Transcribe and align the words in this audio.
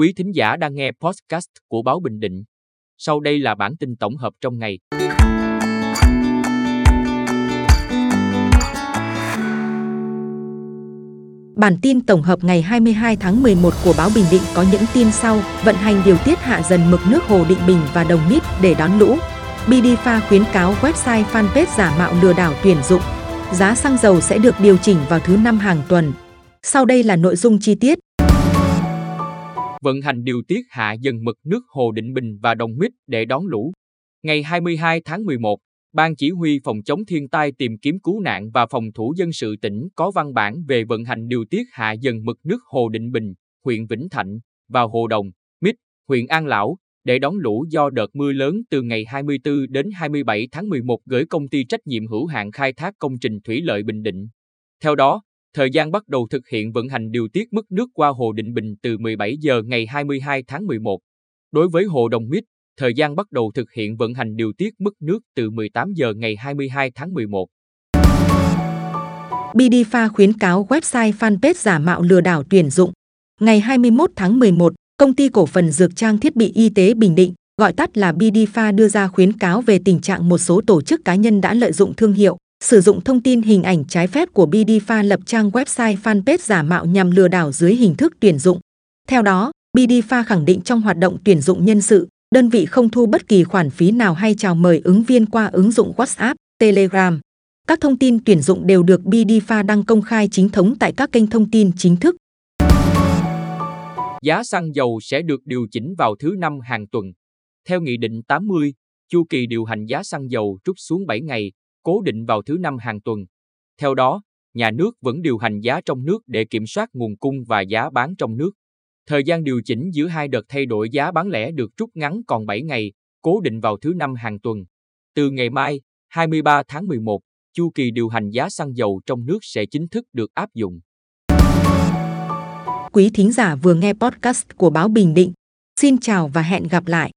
Quý 0.00 0.12
thính 0.16 0.32
giả 0.34 0.56
đang 0.56 0.74
nghe 0.74 0.92
podcast 1.00 1.46
của 1.68 1.82
Báo 1.82 2.00
Bình 2.00 2.20
Định. 2.20 2.44
Sau 2.98 3.20
đây 3.20 3.38
là 3.38 3.54
bản 3.54 3.76
tin 3.76 3.96
tổng 3.96 4.16
hợp 4.16 4.32
trong 4.40 4.58
ngày. 4.58 4.78
Bản 11.56 11.76
tin 11.82 12.00
tổng 12.06 12.22
hợp 12.22 12.44
ngày 12.44 12.62
22 12.62 13.16
tháng 13.16 13.42
11 13.42 13.74
của 13.84 13.94
báo 13.98 14.10
Bình 14.14 14.24
Định 14.30 14.42
có 14.54 14.64
những 14.72 14.82
tin 14.94 15.10
sau, 15.12 15.40
vận 15.64 15.74
hành 15.74 16.02
điều 16.04 16.16
tiết 16.24 16.38
hạ 16.38 16.62
dần 16.62 16.90
mực 16.90 17.00
nước 17.10 17.24
Hồ 17.24 17.44
Định 17.48 17.58
Bình 17.66 17.80
và 17.94 18.04
Đồng 18.04 18.28
Mít 18.28 18.42
để 18.62 18.74
đón 18.74 18.98
lũ. 18.98 19.16
Bidifa 19.66 20.20
khuyến 20.28 20.42
cáo 20.52 20.74
website 20.74 21.24
fanpage 21.24 21.76
giả 21.76 21.98
mạo 21.98 22.14
lừa 22.22 22.32
đảo 22.32 22.54
tuyển 22.62 22.76
dụng. 22.82 23.02
Giá 23.52 23.74
xăng 23.74 23.98
dầu 23.98 24.20
sẽ 24.20 24.38
được 24.38 24.54
điều 24.62 24.76
chỉnh 24.76 24.98
vào 25.08 25.20
thứ 25.20 25.36
năm 25.36 25.58
hàng 25.58 25.82
tuần. 25.88 26.12
Sau 26.62 26.84
đây 26.84 27.02
là 27.02 27.16
nội 27.16 27.36
dung 27.36 27.58
chi 27.60 27.74
tiết. 27.74 27.98
Vận 29.82 30.00
hành 30.00 30.24
điều 30.24 30.42
tiết 30.48 30.66
hạ 30.70 30.92
dần 30.92 31.24
mực 31.24 31.38
nước 31.44 31.60
Hồ 31.68 31.92
Định 31.92 32.12
Bình 32.12 32.38
và 32.42 32.54
Đồng 32.54 32.76
Mít 32.78 32.92
để 33.06 33.24
đón 33.24 33.46
lũ. 33.46 33.72
Ngày 34.22 34.42
22 34.42 35.00
tháng 35.04 35.24
11, 35.24 35.58
Ban 35.92 36.16
Chỉ 36.16 36.30
huy 36.30 36.60
Phòng 36.64 36.82
chống 36.82 37.04
thiên 37.04 37.28
tai 37.28 37.52
tìm 37.52 37.78
kiếm 37.82 38.00
cứu 38.00 38.20
nạn 38.20 38.50
và 38.50 38.66
Phòng 38.66 38.92
thủ 38.94 39.14
dân 39.16 39.32
sự 39.32 39.56
tỉnh 39.62 39.88
có 39.94 40.10
văn 40.10 40.34
bản 40.34 40.64
về 40.68 40.84
vận 40.84 41.04
hành 41.04 41.28
điều 41.28 41.44
tiết 41.50 41.62
hạ 41.72 41.92
dần 41.92 42.24
mực 42.24 42.38
nước 42.44 42.58
Hồ 42.64 42.88
Định 42.88 43.10
Bình, 43.12 43.34
huyện 43.64 43.86
Vĩnh 43.86 44.08
Thạnh 44.10 44.38
và 44.68 44.82
Hồ 44.82 45.06
Đồng, 45.06 45.30
Mít, 45.60 45.74
huyện 46.08 46.26
An 46.26 46.46
Lão 46.46 46.76
để 47.04 47.18
đón 47.18 47.34
lũ 47.36 47.64
do 47.70 47.90
đợt 47.90 48.16
mưa 48.16 48.32
lớn 48.32 48.62
từ 48.70 48.82
ngày 48.82 49.04
24 49.08 49.66
đến 49.70 49.86
27 49.94 50.48
tháng 50.52 50.68
11 50.68 50.98
gửi 51.04 51.26
công 51.26 51.48
ty 51.48 51.64
trách 51.64 51.86
nhiệm 51.86 52.06
hữu 52.06 52.26
hạn 52.26 52.50
khai 52.50 52.72
thác 52.72 52.94
công 52.98 53.18
trình 53.20 53.40
thủy 53.44 53.60
lợi 53.64 53.82
Bình 53.82 54.02
Định. 54.02 54.28
Theo 54.82 54.94
đó, 54.94 55.22
thời 55.54 55.70
gian 55.70 55.90
bắt 55.90 56.08
đầu 56.08 56.26
thực 56.30 56.48
hiện 56.48 56.72
vận 56.72 56.88
hành 56.88 57.10
điều 57.10 57.28
tiết 57.32 57.52
mức 57.52 57.72
nước 57.72 57.86
qua 57.94 58.08
Hồ 58.08 58.32
Định 58.32 58.54
Bình 58.54 58.74
từ 58.82 58.98
17 58.98 59.36
giờ 59.40 59.62
ngày 59.62 59.86
22 59.86 60.42
tháng 60.46 60.66
11. 60.66 60.98
Đối 61.52 61.68
với 61.68 61.84
Hồ 61.84 62.08
Đồng 62.08 62.28
Mít, 62.28 62.44
thời 62.76 62.94
gian 62.94 63.16
bắt 63.16 63.32
đầu 63.32 63.52
thực 63.54 63.72
hiện 63.72 63.96
vận 63.96 64.14
hành 64.14 64.36
điều 64.36 64.52
tiết 64.58 64.74
mức 64.78 64.94
nước 65.00 65.18
từ 65.34 65.50
18 65.50 65.92
giờ 65.94 66.14
ngày 66.14 66.36
22 66.36 66.90
tháng 66.94 67.14
11. 67.14 67.46
BDPha 69.54 70.08
khuyến 70.08 70.32
cáo 70.32 70.66
website 70.68 71.12
fanpage 71.12 71.54
giả 71.56 71.78
mạo 71.78 72.02
lừa 72.02 72.20
đảo 72.20 72.42
tuyển 72.50 72.70
dụng. 72.70 72.92
Ngày 73.40 73.60
21 73.60 74.10
tháng 74.16 74.38
11, 74.38 74.72
Công 74.96 75.14
ty 75.14 75.28
cổ 75.28 75.46
phần 75.46 75.70
Dược 75.70 75.96
trang 75.96 76.18
thiết 76.18 76.36
bị 76.36 76.52
y 76.54 76.68
tế 76.68 76.94
Bình 76.94 77.14
Định, 77.14 77.34
gọi 77.60 77.72
tắt 77.72 77.96
là 77.96 78.12
BDPha 78.12 78.72
đưa 78.72 78.88
ra 78.88 79.08
khuyến 79.08 79.32
cáo 79.32 79.60
về 79.60 79.80
tình 79.84 80.00
trạng 80.00 80.28
một 80.28 80.38
số 80.38 80.60
tổ 80.66 80.82
chức 80.82 81.04
cá 81.04 81.14
nhân 81.14 81.40
đã 81.40 81.54
lợi 81.54 81.72
dụng 81.72 81.94
thương 81.94 82.12
hiệu, 82.12 82.36
sử 82.64 82.80
dụng 82.80 83.00
thông 83.00 83.20
tin 83.20 83.42
hình 83.42 83.62
ảnh 83.62 83.84
trái 83.84 84.06
phép 84.06 84.28
của 84.32 84.46
bidifa 84.46 85.02
lập 85.02 85.20
trang 85.26 85.50
website 85.50 85.96
fanpage 85.96 86.38
giả 86.40 86.62
mạo 86.62 86.86
nhằm 86.86 87.10
lừa 87.10 87.28
đảo 87.28 87.52
dưới 87.52 87.74
hình 87.74 87.94
thức 87.94 88.16
tuyển 88.20 88.38
dụng. 88.38 88.60
Theo 89.08 89.22
đó, 89.22 89.52
bidifa 89.76 90.24
khẳng 90.24 90.44
định 90.44 90.60
trong 90.60 90.80
hoạt 90.80 90.96
động 90.96 91.16
tuyển 91.24 91.40
dụng 91.40 91.64
nhân 91.64 91.80
sự, 91.80 92.08
đơn 92.34 92.48
vị 92.48 92.66
không 92.66 92.88
thu 92.88 93.06
bất 93.06 93.28
kỳ 93.28 93.44
khoản 93.44 93.70
phí 93.70 93.90
nào 93.90 94.14
hay 94.14 94.34
chào 94.38 94.54
mời 94.54 94.80
ứng 94.84 95.02
viên 95.02 95.26
qua 95.26 95.46
ứng 95.46 95.72
dụng 95.72 95.92
WhatsApp, 95.96 96.34
Telegram. 96.58 97.20
Các 97.68 97.80
thông 97.80 97.98
tin 97.98 98.24
tuyển 98.24 98.42
dụng 98.42 98.66
đều 98.66 98.82
được 98.82 99.00
bidifa 99.04 99.66
đăng 99.66 99.84
công 99.84 100.02
khai 100.02 100.28
chính 100.28 100.48
thống 100.48 100.74
tại 100.78 100.92
các 100.96 101.12
kênh 101.12 101.26
thông 101.26 101.50
tin 101.50 101.70
chính 101.76 101.96
thức. 101.96 102.16
Giá 104.22 104.42
xăng 104.44 104.74
dầu 104.74 104.98
sẽ 105.02 105.22
được 105.22 105.40
điều 105.44 105.66
chỉnh 105.70 105.94
vào 105.98 106.14
thứ 106.18 106.34
năm 106.38 106.60
hàng 106.60 106.86
tuần. 106.86 107.04
Theo 107.68 107.80
Nghị 107.80 107.96
định 107.96 108.22
80, 108.22 108.72
chu 109.08 109.24
kỳ 109.30 109.46
điều 109.46 109.64
hành 109.64 109.86
giá 109.86 110.02
xăng 110.02 110.30
dầu 110.30 110.58
rút 110.64 110.76
xuống 110.78 111.06
7 111.06 111.20
ngày, 111.20 111.52
cố 111.82 112.02
định 112.02 112.26
vào 112.26 112.42
thứ 112.42 112.56
năm 112.60 112.78
hàng 112.78 113.00
tuần. 113.00 113.18
Theo 113.80 113.94
đó, 113.94 114.22
nhà 114.54 114.70
nước 114.70 114.90
vẫn 115.00 115.22
điều 115.22 115.38
hành 115.38 115.60
giá 115.60 115.80
trong 115.80 116.04
nước 116.04 116.18
để 116.26 116.44
kiểm 116.44 116.66
soát 116.66 116.88
nguồn 116.92 117.16
cung 117.16 117.34
và 117.46 117.60
giá 117.60 117.90
bán 117.90 118.16
trong 118.16 118.36
nước. 118.36 118.50
Thời 119.06 119.24
gian 119.24 119.44
điều 119.44 119.60
chỉnh 119.64 119.90
giữa 119.92 120.06
hai 120.06 120.28
đợt 120.28 120.42
thay 120.48 120.66
đổi 120.66 120.90
giá 120.90 121.12
bán 121.12 121.28
lẻ 121.28 121.50
được 121.50 121.70
rút 121.76 121.90
ngắn 121.94 122.20
còn 122.26 122.46
7 122.46 122.62
ngày, 122.62 122.92
cố 123.22 123.40
định 123.40 123.60
vào 123.60 123.76
thứ 123.76 123.92
năm 123.96 124.14
hàng 124.14 124.40
tuần. 124.40 124.58
Từ 125.14 125.30
ngày 125.30 125.50
mai, 125.50 125.80
23 126.08 126.62
tháng 126.68 126.86
11, 126.86 127.20
chu 127.52 127.70
kỳ 127.74 127.90
điều 127.90 128.08
hành 128.08 128.30
giá 128.30 128.48
xăng 128.48 128.76
dầu 128.76 129.00
trong 129.06 129.26
nước 129.26 129.38
sẽ 129.42 129.66
chính 129.66 129.88
thức 129.88 130.04
được 130.12 130.34
áp 130.34 130.54
dụng. 130.54 130.80
Quý 132.92 133.10
thính 133.14 133.32
giả 133.32 133.54
vừa 133.54 133.74
nghe 133.74 133.92
podcast 133.92 134.46
của 134.56 134.70
báo 134.70 134.88
Bình 134.88 135.14
Định. 135.14 135.32
Xin 135.80 135.98
chào 135.98 136.28
và 136.28 136.42
hẹn 136.42 136.68
gặp 136.68 136.86
lại. 136.86 137.10